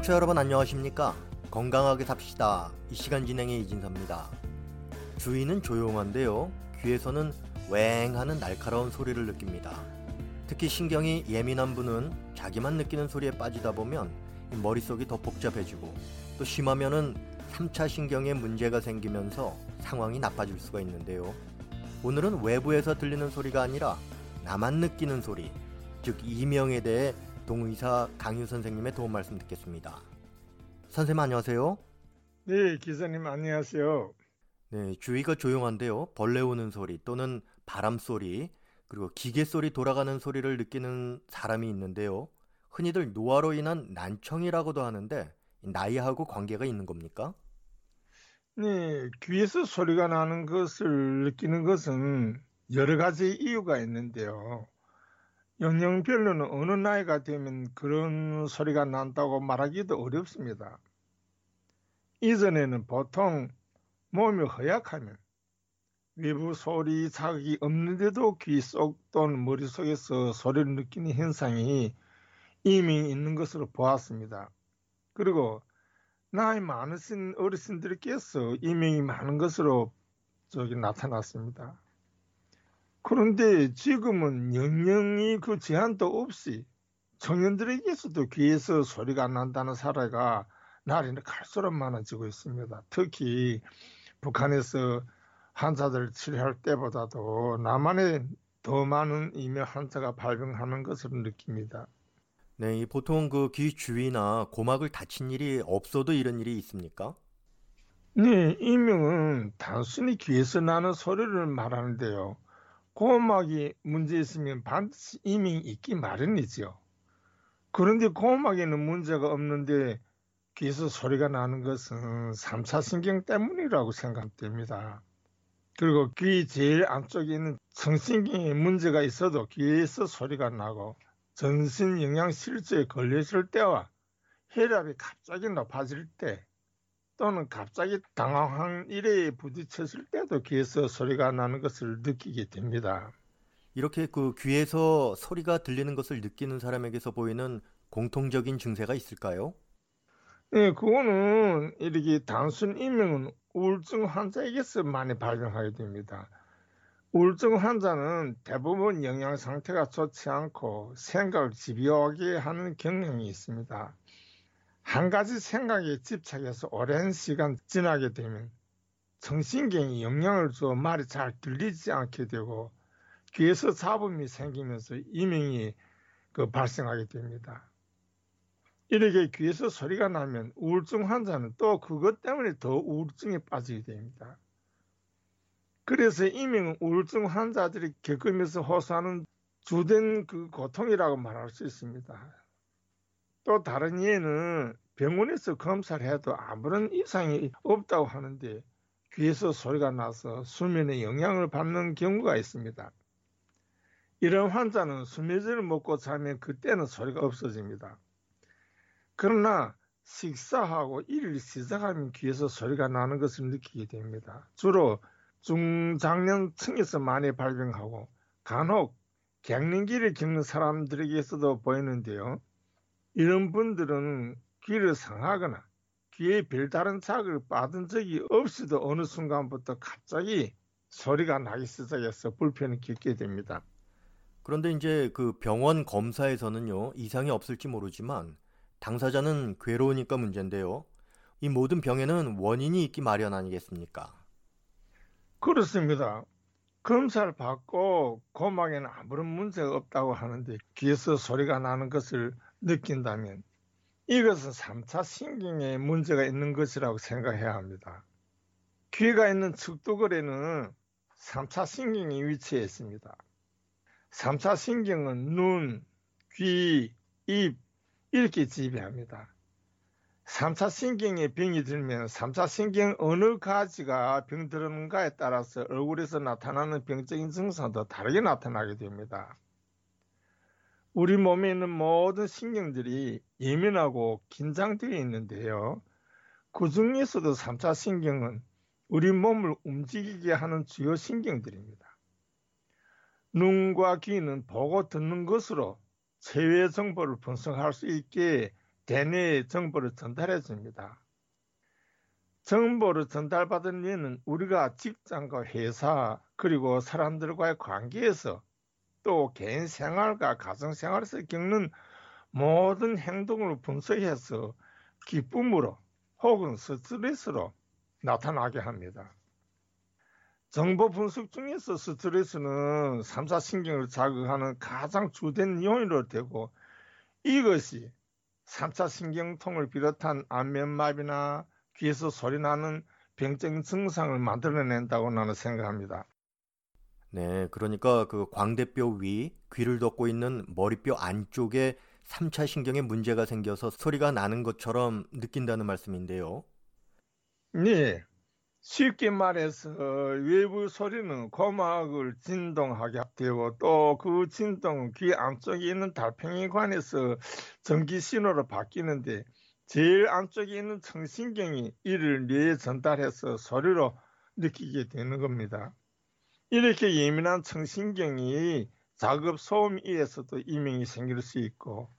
청취자 0.00 0.14
여러분 0.14 0.38
안녕하십니까? 0.38 1.14
건강하게 1.50 2.06
삽시다. 2.06 2.70
이 2.90 2.94
시간 2.94 3.26
진행의 3.26 3.60
이진섭입니다. 3.60 4.30
주위는 5.18 5.60
조용한데요. 5.60 6.50
귀에서는 6.80 7.34
웽 7.68 8.16
하는 8.16 8.40
날카로운 8.40 8.90
소리를 8.90 9.26
느낍니다. 9.26 9.78
특히 10.46 10.70
신경이 10.70 11.26
예민한 11.28 11.74
분은 11.74 12.12
자기만 12.34 12.78
느끼는 12.78 13.08
소리에 13.08 13.32
빠지다 13.32 13.72
보면 13.72 14.10
머릿속이 14.62 15.06
더 15.06 15.18
복잡해지고 15.18 15.92
또 16.38 16.44
심하면은 16.44 17.14
3차 17.52 17.86
신경에 17.86 18.32
문제가 18.32 18.80
생기면서 18.80 19.54
상황이 19.80 20.18
나빠질 20.18 20.58
수가 20.58 20.80
있는데요. 20.80 21.34
오늘은 22.02 22.42
외부에서 22.42 22.96
들리는 22.96 23.28
소리가 23.28 23.60
아니라 23.60 23.98
나만 24.44 24.76
느끼는 24.76 25.20
소리, 25.20 25.50
즉 26.02 26.16
이명에 26.24 26.80
대해 26.80 27.12
동의사 27.50 28.08
강유 28.16 28.46
선생님의 28.46 28.94
도움 28.94 29.10
말씀 29.10 29.36
듣겠습니다. 29.36 30.00
선생님 30.88 31.18
안녕하세요. 31.18 31.78
네, 32.44 32.76
기사님 32.76 33.26
안녕하세요. 33.26 34.14
네, 34.68 34.94
주위가 35.00 35.34
조용한데요. 35.34 36.12
벌레 36.14 36.40
우는 36.42 36.70
소리 36.70 37.00
또는 37.04 37.40
바람 37.66 37.98
소리 37.98 38.50
그리고 38.86 39.10
기계 39.16 39.44
소리 39.44 39.70
돌아가는 39.70 40.16
소리를 40.20 40.58
느끼는 40.58 41.18
사람이 41.26 41.68
있는데요. 41.70 42.28
흔히들 42.70 43.12
노화로 43.14 43.54
인한 43.54 43.88
난청이라고도 43.94 44.84
하는데 44.84 45.34
나이하고 45.62 46.26
관계가 46.26 46.64
있는 46.64 46.86
겁니까? 46.86 47.34
네, 48.54 49.10
귀에서 49.22 49.64
소리가 49.64 50.06
나는 50.06 50.46
것을 50.46 51.24
느끼는 51.24 51.64
것은 51.64 52.40
여러 52.74 52.96
가지 52.96 53.36
이유가 53.40 53.78
있는데요. 53.78 54.68
연령별로는 55.60 56.50
어느 56.50 56.72
나이가 56.72 57.22
되면 57.22 57.68
그런 57.74 58.46
소리가 58.46 58.86
난다고 58.86 59.40
말하기도 59.40 59.94
어렵습니다. 60.00 60.78
이전에는 62.22 62.86
보통 62.86 63.48
몸이 64.10 64.44
허약하면 64.46 65.16
외부 66.16 66.54
소리 66.54 67.10
자극이 67.10 67.58
없는데도 67.60 68.38
귀 68.38 68.60
속 68.60 68.98
또는 69.10 69.44
머릿속에서 69.44 70.32
소리를 70.32 70.74
느끼는 70.74 71.12
현상이 71.12 71.94
이미 72.64 73.10
있는 73.10 73.34
것으로 73.34 73.66
보았습니다. 73.66 74.50
그리고 75.14 75.62
나이 76.30 76.60
많으신 76.60 77.34
어르신들께서 77.38 78.56
이명이 78.62 79.02
많은 79.02 79.38
것으로 79.38 79.92
저기 80.50 80.76
나타났습니다. 80.76 81.80
그런데 83.02 83.72
지금은 83.74 84.54
영영이 84.54 85.38
그 85.38 85.58
제한도 85.58 86.06
없이 86.20 86.64
청년들에게서도 87.18 88.26
귀에서 88.28 88.82
소리가 88.82 89.24
안 89.24 89.34
난다는 89.34 89.74
사례가 89.74 90.46
날이 90.84 91.14
갈수록 91.24 91.72
많아지고 91.72 92.26
있습니다. 92.26 92.82
특히 92.90 93.60
북한에서 94.20 95.02
환자들 95.54 96.12
치료할 96.12 96.60
때보다도 96.62 97.58
남한에 97.62 98.26
더 98.62 98.86
많은 98.86 99.32
이명 99.34 99.64
환자가 99.66 100.16
발병하는 100.16 100.82
것을 100.84 101.10
느낍니다. 101.12 101.86
네, 102.58 102.86
보통 102.86 103.28
그 103.28 103.50
귀 103.50 103.74
주위나 103.74 104.50
고막을 104.52 104.90
다친 104.90 105.32
일이 105.32 105.60
없어도 105.66 106.12
이런 106.12 106.38
일이 106.40 106.56
있습니까? 106.58 107.16
네, 108.14 108.56
이명은 108.60 109.52
단순히 109.58 110.16
귀에서 110.16 110.60
나는 110.60 110.92
소리를 110.92 111.46
말하는데요. 111.46 112.36
고막이 113.00 113.72
문제 113.82 114.20
있으면 114.20 114.62
반드시 114.62 115.18
이명이 115.24 115.60
있기 115.60 115.94
마련이죠. 115.94 116.78
그런데 117.72 118.08
고막에는 118.08 118.78
문제가 118.78 119.28
없는데 119.28 119.98
귀에서 120.54 120.86
소리가 120.90 121.28
나는 121.28 121.62
것은 121.62 122.32
3차 122.32 122.82
신경 122.82 123.24
때문이라고 123.24 123.92
생각됩니다. 123.92 125.00
그리고 125.78 126.12
귀 126.12 126.46
제일 126.46 126.84
안쪽에 126.86 127.32
있는 127.32 127.58
청신경에 127.72 128.52
문제가 128.52 129.00
있어도 129.00 129.46
귀에서 129.46 130.04
소리가 130.04 130.50
나고 130.50 130.94
전신 131.32 132.02
영양 132.02 132.30
실조에 132.30 132.84
걸렸을 132.84 133.46
때와 133.50 133.88
혈압이 134.50 134.92
갑자기 134.98 135.48
높아질 135.48 136.06
때 136.18 136.44
또는 137.20 137.46
갑자기 137.50 137.98
당황한 138.14 138.86
일에 138.88 139.30
부딪혔을 139.30 140.06
때도 140.10 140.40
귀에서 140.40 140.88
소리가 140.88 141.32
나는 141.32 141.60
것을 141.60 141.98
느끼게 142.00 142.46
됩니다. 142.46 143.12
이렇게 143.74 144.06
그 144.06 144.34
귀에서 144.38 145.14
소리가 145.14 145.58
들리는 145.58 145.94
것을 145.94 146.22
느끼는 146.22 146.58
사람에게서 146.58 147.10
보이는 147.10 147.60
공통적인 147.90 148.56
증세가 148.56 148.94
있을까요? 148.94 149.52
네, 150.50 150.72
그거는 150.72 151.74
이렇게 151.78 152.20
단순 152.24 152.78
이명은 152.78 153.30
우울증 153.52 154.06
환자에게서 154.06 154.84
많이 154.84 155.12
발병하게 155.18 155.72
됩니다. 155.72 156.26
우울증 157.12 157.56
환자는 157.56 158.36
대부분 158.44 159.04
영양 159.04 159.36
상태가 159.36 159.90
좋지 159.90 160.30
않고 160.30 160.94
생각을 160.96 161.50
집요하게 161.50 162.38
하는 162.38 162.76
경향이 162.78 163.28
있습니다. 163.28 163.94
한 164.90 165.08
가지 165.08 165.38
생각에 165.38 165.98
집착해서 166.02 166.66
오랜 166.72 167.12
시간 167.12 167.56
지나게 167.68 168.12
되면 168.12 168.50
정신경이 169.20 170.02
영향을 170.02 170.50
줘 170.50 170.74
말이 170.74 171.06
잘 171.06 171.32
들리지 171.40 171.92
않게 171.92 172.26
되고 172.26 172.72
귀에서 173.32 173.70
잡음이 173.70 174.26
생기면서 174.26 174.96
이명이 175.12 175.76
그 176.32 176.50
발생하게 176.50 177.04
됩니다. 177.04 177.70
이렇게 178.88 179.30
귀에서 179.32 179.68
소리가 179.68 180.08
나면 180.08 180.50
우울증 180.56 181.08
환자는 181.08 181.54
또 181.56 181.78
그것 181.78 182.20
때문에 182.20 182.58
더 182.58 182.74
우울증에 182.74 183.38
빠지게 183.38 183.84
됩니다. 183.84 184.40
그래서 185.84 186.26
이명 186.26 186.74
우울증 186.80 187.26
환자들이 187.26 187.92
겪으면서 188.02 188.60
호소하는 188.60 189.24
주된 189.60 190.26
그 190.26 190.50
고통이라고 190.50 191.16
말할 191.16 191.50
수 191.50 191.64
있습니다. 191.64 192.39
또 193.44 193.62
다른 193.62 194.02
예는 194.02 194.74
병원에서 194.96 195.54
검사를 195.54 196.04
해도 196.06 196.36
아무런 196.36 196.92
이상이 196.92 197.50
없다고 197.62 198.04
하는데 198.04 198.62
귀에서 199.14 199.52
소리가 199.52 199.90
나서 199.90 200.44
수면에 200.44 201.02
영향을 201.02 201.48
받는 201.48 201.94
경우가 201.94 202.36
있습니다. 202.36 202.90
이런 204.20 204.50
환자는 204.50 205.06
수면제를 205.06 205.62
먹고 205.62 205.96
자면 205.96 206.38
그때는 206.38 206.84
소리가 206.86 207.20
없어집니다. 207.20 207.98
그러나 209.16 209.74
식사하고 210.04 211.02
일을 211.08 211.38
시작하면 211.38 212.12
귀에서 212.12 212.48
소리가 212.48 212.88
나는 212.88 213.18
것을 213.18 213.46
느끼게 213.46 213.86
됩니다. 213.86 214.48
주로 214.54 215.00
중장년층에서 215.42 216.98
많이 216.98 217.32
발병하고 217.32 218.08
간혹 218.44 218.94
갱년기를 219.42 220.12
겪는 220.14 220.42
사람들에게서도 220.42 221.62
보이는데요. 221.62 222.40
이런 223.14 223.52
분들은 223.52 224.36
귀를 224.66 224.94
상하거나 224.94 225.64
귀에 226.14 226.42
별다른 226.42 227.00
자극을 227.00 227.40
받은 227.48 227.88
적이 227.88 228.24
없이도 228.30 228.80
어느 228.82 229.04
순간부터 229.04 229.76
갑자기 229.78 230.54
소리가 230.90 231.38
나기 231.38 231.66
시작해서 231.66 232.30
불편을 232.30 232.80
겪게 232.80 233.14
됩니다. 233.14 233.62
그런데 234.42 234.70
이제 234.72 235.10
그 235.14 235.32
병원 235.38 235.84
검사에서는요, 235.84 236.92
이상이 236.94 237.30
없을지 237.30 237.68
모르지만 237.68 238.36
당사자는 238.80 239.56
괴로우니까 239.60 240.16
문제인데요. 240.16 240.84
이 241.40 241.48
모든 241.48 241.80
병에는 241.80 242.38
원인이 242.38 242.82
있기 242.84 243.00
마련 243.00 243.34
아니겠습니까? 243.34 244.12
그렇습니다. 245.38 246.24
검사를 246.82 247.30
받고 247.32 248.22
고막에는 248.32 248.88
아무런 248.90 249.26
문제가 249.26 249.74
없다고 249.76 250.14
하는데 250.14 250.56
귀에서 250.74 251.16
소리가 251.16 251.58
나는 251.58 251.88
것을 251.90 252.34
느낀다면 252.60 253.42
이것은 254.06 254.50
3차 254.50 255.04
신경에 255.04 255.78
문제가 255.78 256.24
있는 256.24 256.52
것이라고 256.52 256.98
생각해야 256.98 257.54
합니다. 257.54 258.04
귀가 258.90 259.28
있는 259.28 259.54
측두걸에는 259.54 260.72
3차 261.16 261.66
신경이 261.66 262.24
위치해 262.24 262.62
있습니다. 262.62 263.16
3차 264.10 264.56
신경은 264.56 265.34
눈, 265.34 265.84
귀, 266.34 266.92
입 267.26 267.58
이렇게 268.10 268.46
지배합니다. 268.46 269.32
3차 270.24 270.70
신경에 270.70 271.28
병이 271.28 271.64
들면 271.64 272.06
3차 272.06 272.48
신경 272.48 272.94
어느 272.98 273.38
가지가 273.38 274.26
병들었는가에 274.26 275.10
따라서 275.16 275.64
얼굴에서 275.68 276.18
나타나는 276.18 276.84
병적인 276.84 277.30
증상도 277.30 277.84
다르게 277.84 278.20
나타나게 278.20 278.76
됩니다. 278.76 279.36
우리 280.92 281.16
몸에 281.16 281.52
있는 281.52 281.70
모든 281.70 282.26
신경들이 282.26 283.20
예민하고 283.38 284.20
긴장되어 284.28 284.90
있는데요. 284.98 285.80
그 286.50 286.68
중에서도 286.68 287.32
3차 287.32 287.74
신경은 287.74 288.42
우리 288.88 289.12
몸을 289.12 289.54
움직이게 289.62 290.32
하는 290.32 290.66
주요 290.66 290.96
신경들입니다. 290.96 291.96
눈과 293.32 294.00
귀는 294.00 294.44
보고 294.46 294.88
듣는 294.88 295.26
것으로 295.26 295.80
체외 296.18 296.68
정보를 296.68 297.20
분석할 297.20 297.72
수 297.72 297.86
있게 297.86 298.52
대뇌에 298.86 299.46
정보를 299.46 299.94
전달해 299.94 300.40
줍니다. 300.40 301.00
정보를 302.42 303.06
전달받은 303.06 303.82
뇌는 303.82 304.20
우리가 304.24 304.74
직장과 304.74 305.44
회사 305.44 306.20
그리고 306.34 306.80
사람들과의 306.80 307.58
관계에서 307.58 308.42
또 309.02 309.32
개인 309.32 309.66
생활과 309.66 310.36
가정 310.36 310.74
생활에서 310.74 311.22
겪는 311.22 311.70
모든 312.30 312.98
행동을 312.98 313.60
분석해서 313.60 314.54
기쁨으로 315.06 315.78
혹은 316.22 316.56
스트레스로 316.56 317.52
나타나게 318.02 318.58
합니다. 318.58 319.12
정보 320.50 320.90
분석 320.90 321.30
중에서 321.30 321.76
스트레스는 321.76 323.02
3사 323.02 323.40
신경을 323.40 323.88
자극하는 323.88 324.58
가장 324.58 325.12
주된 325.12 325.62
요인으로 325.62 326.08
되고 326.08 326.50
이것이 327.22 327.92
3차 328.46 328.88
신경통을 328.88 329.70
비롯한 329.70 330.24
안면마비나 330.28 331.46
귀에서 331.76 332.10
소리 332.10 332.40
나는 332.40 332.84
병적 333.14 333.62
증상을 333.62 334.18
만들어낸다고 334.18 335.10
나는 335.10 335.34
생각합니다. 335.34 336.04
네, 337.10 337.48
그러니까 337.50 338.06
그 338.06 338.28
광대뼈 338.30 338.86
위, 339.00 339.34
귀를 339.54 339.78
덮고 339.78 340.06
있는 340.08 340.44
머리뼈 340.48 340.94
안쪽에 340.94 341.76
3차 342.04 342.46
신경에 342.46 342.80
문제가 342.82 343.24
생겨서 343.26 343.70
소리가 343.70 344.12
나는 344.12 344.42
것처럼 344.42 345.04
느낀다는 345.12 345.66
말씀인데요. 345.66 346.44
네. 347.52 348.02
쉽게 348.62 349.10
말해서 349.10 349.70
외부 349.70 350.68
소리는 350.68 351.30
고막을 351.30 352.16
진동하게 352.22 353.00
되고 353.16 353.56
또 353.58 353.96
그 353.98 354.28
진동은 354.28 354.92
귀 354.96 355.14
안쪽에 355.14 355.66
있는 355.70 355.94
달팽이관에서 355.94 357.16
전기 357.62 358.00
신호로 358.00 358.46
바뀌는데 358.46 359.24
제일 359.66 360.08
안쪽에 360.08 360.58
있는 360.58 360.80
청신경이 360.82 361.72
이를 361.84 362.26
뇌에 362.26 362.56
전달해서 362.58 363.36
소리로 363.38 363.98
느끼게 364.36 364.88
되는 364.90 365.18
겁니다. 365.20 365.74
이렇게 366.50 366.94
예민한 366.96 367.42
청신경이 367.42 368.68
자급 368.96 369.38
소음에 369.40 369.80
의해서도 369.84 370.40
이명이 370.46 370.84
생길 370.84 371.22
수 371.22 371.38
있고 371.38 371.92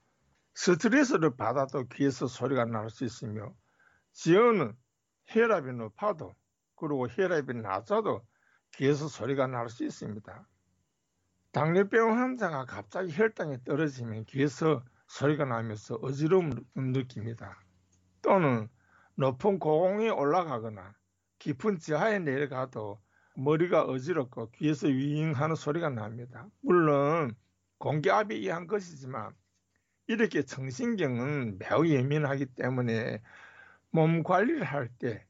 스트레스를 0.56 1.36
받아도 1.38 1.88
귀에서 1.88 2.28
소리가 2.28 2.66
날 2.66 2.90
수 2.90 3.06
있으며 3.06 3.54
지어는 4.14 4.76
혈압이 5.28 5.72
높아도 5.74 6.36
그리고 6.76 7.08
혈압이 7.08 7.54
낮아도 7.56 8.26
귀에서 8.74 9.08
소리가 9.08 9.48
날 9.48 9.70
수 9.70 9.86
있습니다. 9.86 10.48
당뇨병 11.54 12.18
환자가 12.20 12.66
갑자기 12.66 13.12
혈당이 13.14 13.64
떨어지면 13.64 14.26
귀에서 14.26 14.84
소리가 15.08 15.46
나면서 15.46 15.96
어지러움을 15.96 16.58
느낍니다. 16.76 17.62
또는 18.22 18.70
높은 19.16 19.60
고공에 19.60 20.10
올라가거나 20.10 20.94
깊은 21.40 21.80
지하에 21.80 22.20
내려가도 22.20 23.02
머리가 23.44 23.84
어지럽고 23.86 24.52
귀에서 24.52 24.88
윙하는 24.88 25.56
소리가 25.56 25.90
납니다. 25.90 26.48
물론 26.62 27.36
공기압에 27.80 28.36
의한 28.36 28.68
것이지만 28.68 29.34
이렇게 30.08 30.44
정신경은 30.44 31.60
매우 31.60 31.88
예민하기 31.88 32.48
때문에 32.56 33.22
몸 33.92 34.24
관리를 34.24 34.64
할 34.64 34.90
때 35.00 35.26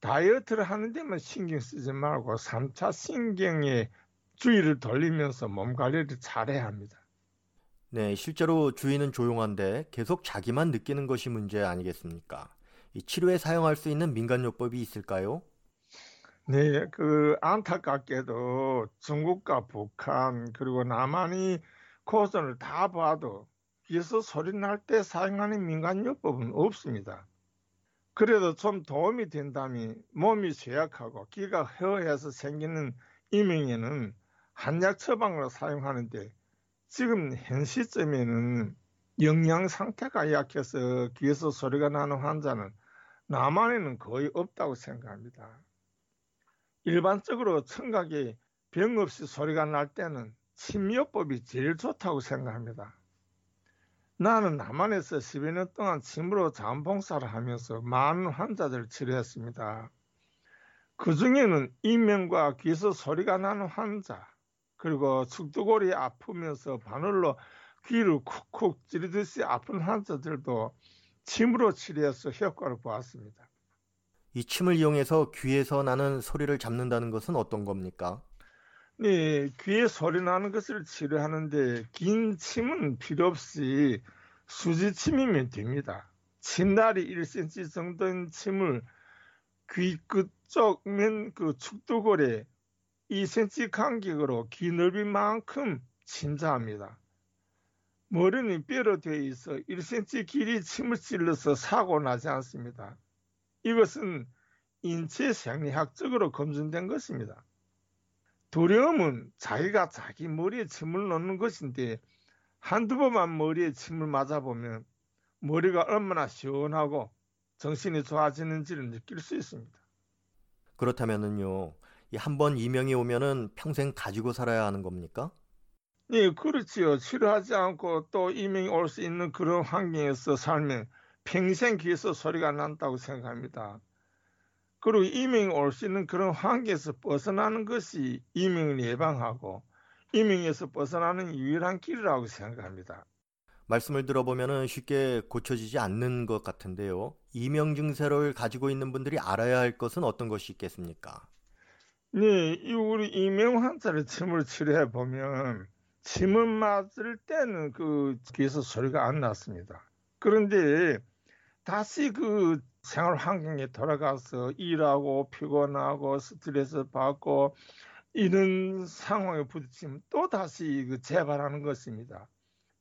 다이어트를 0.00 0.64
하는 0.64 0.92
데만 0.92 1.18
신경 1.18 1.60
쓰지 1.60 1.92
말고 1.92 2.36
3차 2.36 2.92
신경에 2.92 3.90
주의를 4.36 4.80
돌리면서 4.80 5.48
몸 5.48 5.74
관리를 5.74 6.08
잘해야 6.20 6.66
합니다. 6.66 7.06
네, 7.90 8.14
실제로 8.14 8.72
주인은 8.72 9.12
조용한데 9.12 9.86
계속 9.90 10.22
자기만 10.24 10.70
느끼는 10.70 11.06
것이 11.06 11.28
문제 11.28 11.62
아니겠습니까? 11.62 12.54
이 12.94 13.02
치료에 13.02 13.38
사용할 13.38 13.76
수 13.76 13.88
있는 13.88 14.14
민간요법이 14.14 14.80
있을까요? 14.80 15.42
네, 16.48 16.86
그 16.90 17.36
안타깝게도 17.40 18.88
중국과 18.98 19.66
북한 19.68 20.52
그리고 20.52 20.82
남한이 20.84 21.58
고전을 22.04 22.58
다 22.58 22.88
봐도 22.88 23.48
귀에서 23.84 24.20
소리 24.20 24.52
날 24.52 24.84
때 24.86 25.02
사용하는 25.02 25.64
민간요법은 25.66 26.52
없습니다. 26.54 27.28
그래도 28.14 28.54
좀 28.54 28.82
도움이 28.84 29.30
된다면 29.30 30.02
몸이 30.14 30.52
쇠약하고 30.52 31.28
귀가 31.30 31.64
허해서 31.64 32.30
생기는 32.32 32.94
이명에는 33.32 34.14
한약 34.54 34.98
처방으로 34.98 35.48
사용하는데 35.50 36.34
지금 36.88 37.36
현 37.36 37.64
시점에는 37.64 38.76
영양 39.22 39.68
상태가 39.68 40.32
약해서 40.32 41.08
귀에서 41.16 41.50
소리가 41.50 41.90
나는 41.90 42.18
환자는 42.18 42.72
남한에는 43.28 43.98
거의 43.98 44.30
없다고 44.34 44.74
생각합니다. 44.76 45.60
일반적으로 46.84 47.64
청각이 47.64 48.36
병 48.70 48.98
없이 48.98 49.26
소리가 49.26 49.66
날 49.66 49.88
때는 49.88 50.34
침요법이 50.54 51.44
제일 51.44 51.76
좋다고 51.76 52.20
생각합니다. 52.20 52.98
나는 54.16 54.56
남한에서 54.56 55.18
12년 55.18 55.74
동안 55.74 56.00
침으로 56.00 56.52
자원봉사를 56.52 57.26
하면서 57.26 57.80
많은 57.82 58.30
환자들을 58.30 58.88
치료했습니다. 58.88 59.90
그 60.96 61.14
중에는 61.14 61.74
이명과 61.82 62.56
귀에서 62.56 62.92
소리가 62.92 63.38
나는 63.38 63.66
환자, 63.66 64.26
그리고 64.76 65.24
축두골이 65.26 65.92
아프면서 65.94 66.78
바늘로 66.78 67.38
귀를 67.86 68.20
쿡쿡 68.24 68.86
찌르듯이 68.86 69.42
아픈 69.42 69.80
환자들도 69.80 70.74
침으로 71.24 71.72
치료해서 71.72 72.30
효과를 72.30 72.78
보았습니다. 72.82 73.49
이 74.34 74.44
침을 74.44 74.76
이용해서 74.76 75.30
귀에서 75.32 75.82
나는 75.82 76.20
소리를 76.20 76.56
잡는다는 76.58 77.10
것은 77.10 77.36
어떤 77.36 77.64
겁니까? 77.64 78.22
네, 78.98 79.50
귀에 79.62 79.88
소리 79.88 80.20
나는 80.20 80.52
것을 80.52 80.84
치료하는데 80.84 81.84
긴 81.92 82.36
침은 82.36 82.98
필요 82.98 83.26
없이 83.28 84.02
수지침이면 84.46 85.50
됩니다. 85.50 86.10
침날이 86.40 87.06
1cm 87.14 87.72
정도인 87.72 88.30
침을 88.30 88.82
귀 89.72 89.96
끝쪽 90.06 90.82
면 90.84 91.32
그 91.34 91.56
축두골에 91.56 92.44
2cm 93.10 93.70
간격으로 93.70 94.48
귀 94.50 94.70
넓이만큼 94.70 95.80
침자합니다. 96.04 96.98
머리는 98.08 98.64
뼈로 98.66 99.00
되어 99.00 99.14
있어 99.14 99.52
1cm 99.68 100.26
길이 100.26 100.62
침을 100.62 100.96
찔러서 100.98 101.54
사고 101.54 102.00
나지 102.00 102.28
않습니다. 102.28 102.98
이것은 103.62 104.26
인체 104.82 105.32
생리학적으로 105.32 106.30
검증된 106.30 106.88
것입니다. 106.88 107.46
두려움은 108.52 109.32
자기가 109.38 109.88
자기 109.88 110.28
머리에 110.28 110.66
침을 110.66 111.08
넣는 111.08 111.36
것인데 111.38 112.00
한두 112.60 112.96
번만 112.98 113.38
머리에 113.38 113.72
침을 113.72 114.06
맞아보면 114.08 114.84
머리가 115.40 115.82
얼마나 115.84 116.28
시원하고 116.28 117.12
정신이 117.58 118.04
좋아지는지를 118.04 118.90
느낄 118.90 119.20
수 119.20 119.36
있습니다. 119.36 119.78
그렇다면은요, 120.76 121.74
한 122.16 122.36
번 122.38 122.58
이명이 122.58 122.92
오면은 122.94 123.50
평생 123.54 123.92
가지고 123.94 124.32
살아야 124.32 124.64
하는 124.66 124.82
겁니까? 124.82 125.30
네, 126.08 126.30
그렇지요. 126.34 126.98
치료하지 126.98 127.54
않고 127.54 128.08
또 128.10 128.30
이명이 128.30 128.68
올 128.68 128.88
수 128.88 129.00
있는 129.00 129.30
그런 129.32 129.64
환경에서 129.64 130.36
살면 130.36 130.88
평생 131.30 131.76
귀에서 131.76 132.12
소리가 132.12 132.50
난다고 132.50 132.96
생각합니다. 132.96 133.80
그리고 134.80 135.04
이명이 135.04 135.54
올 135.54 135.70
수 135.70 135.86
있는 135.86 136.06
그런 136.08 136.34
환경에서 136.34 136.94
벗어나는 137.00 137.64
것이 137.66 138.20
이명을 138.34 138.80
예방하고 138.80 139.62
이명에서 140.12 140.72
벗어나는 140.72 141.36
유일한 141.36 141.78
길이라고 141.78 142.26
생각합니다. 142.26 143.06
말씀을 143.66 144.06
들어보면 144.06 144.66
쉽게 144.66 145.22
고쳐지지 145.28 145.78
않는 145.78 146.26
것 146.26 146.42
같은데요. 146.42 147.16
이명 147.32 147.76
증세를 147.76 148.32
가지고 148.34 148.68
있는 148.68 148.90
분들이 148.90 149.18
알아야 149.20 149.60
할 149.60 149.78
것은 149.78 150.02
어떤 150.02 150.28
것이 150.28 150.50
있겠습니까? 150.52 151.28
네, 152.12 152.72
우리 152.74 153.08
이명 153.08 153.62
환자를 153.62 154.04
침을 154.04 154.44
치료해 154.44 154.90
보면 154.90 155.66
침을 156.02 156.46
맞을 156.46 157.16
때는 157.18 157.72
그 157.72 158.18
귀에서 158.34 158.62
소리가 158.62 159.06
안 159.06 159.20
났습니다. 159.20 159.88
그런데 160.18 160.98
다시 161.70 162.10
그 162.10 162.60
생활 162.82 163.14
환경에 163.14 163.68
돌아가서 163.68 164.50
일하고 164.56 165.30
피곤하고 165.30 166.18
스트레스 166.18 166.82
받고 166.82 167.54
이런 168.12 168.86
상황에 168.86 169.44
부딪히면 169.46 170.02
또 170.10 170.28
다시 170.28 170.88
그 170.90 171.00
재발하는 171.00 171.62
것입니다. 171.62 172.28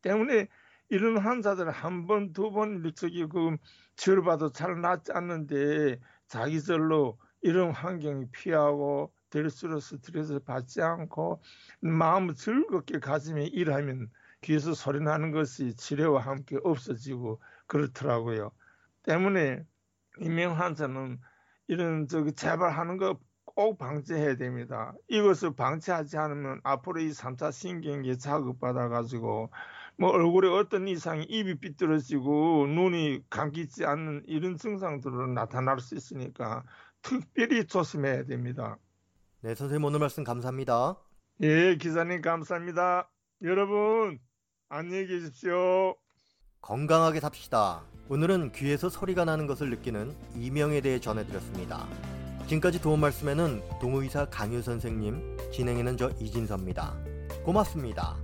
때문에 0.02 0.48
이런 0.90 1.20
환자들 1.20 1.70
한 1.70 2.08
번, 2.08 2.34
두 2.34 2.50
번, 2.50 2.82
저기 2.96 3.28
그 3.28 3.58
치료받아도 3.96 4.54
잘 4.54 4.82
낫지 4.82 5.12
않는데 5.12 6.00
자기 6.26 6.60
절로 6.60 7.20
이런 7.42 7.70
환경이 7.70 8.32
피하고 8.32 9.14
될수록 9.30 9.84
스트레스 9.84 10.40
받지 10.40 10.82
않고 10.82 11.44
마음을 11.82 12.34
즐겁게 12.34 12.98
가지며 12.98 13.44
일하면 13.44 14.10
귀에서 14.42 14.74
소리 14.74 15.00
나는 15.00 15.30
것이 15.30 15.76
치료와 15.76 16.22
함께 16.22 16.58
없어지고 16.64 17.40
그렇더라고요. 17.68 18.52
때문에 19.04 19.64
이명 20.20 20.60
환자는 20.60 21.20
이런 21.68 22.08
저기 22.08 22.34
재발하는 22.34 22.98
거 22.98 23.20
꼭 23.60 23.78
방지해야 23.78 24.38
됩니다. 24.38 24.94
이것을 25.10 25.54
방치하지 25.54 26.18
않으면 26.18 26.62
앞으로 26.64 27.02
이 27.02 27.10
3차 27.10 27.52
신경계 27.52 28.16
자극받아 28.16 28.88
가지고 28.88 29.52
뭐 29.98 30.12
얼굴에 30.12 30.48
어떤 30.48 30.88
이상이 30.88 31.26
입이 31.26 31.60
삐뚤어지고 31.60 32.68
눈이 32.68 33.26
감기지 33.30 33.84
않는 33.84 34.24
이런 34.28 34.56
증상들로 34.56 35.28
나타날 35.28 35.82
수 35.82 35.96
있으니까 35.96 36.64
특별히 37.02 37.66
조심해야 37.68 38.24
됩니다. 38.28 38.78
네, 39.42 39.54
선생님 39.56 39.84
오늘 39.84 40.00
말씀 40.00 40.24
감사합니다. 40.24 40.96
예, 41.42 41.76
기자님 41.76 42.22
감사합니다. 42.22 43.10
여러분 43.42 44.20
안녕히 44.70 45.06
계십시오. 45.08 45.96
건강하게 46.62 47.20
삽시다. 47.20 47.84
오늘은 48.12 48.54
귀에서 48.54 48.90
소리가 48.90 49.24
나는 49.24 49.46
것을 49.46 49.70
느끼는 49.70 50.16
이명에 50.36 50.82
대해 50.82 51.00
전해드렸습니다. 51.00 51.86
지금까지 52.48 52.82
도움 52.82 53.02
말씀에는 53.02 53.62
동의사 53.80 54.26
강유 54.26 54.64
선생님, 54.64 55.38
진행에는 55.52 55.96
저 55.96 56.10
이진서입니다. 56.20 56.96
고맙습니다. 57.46 58.18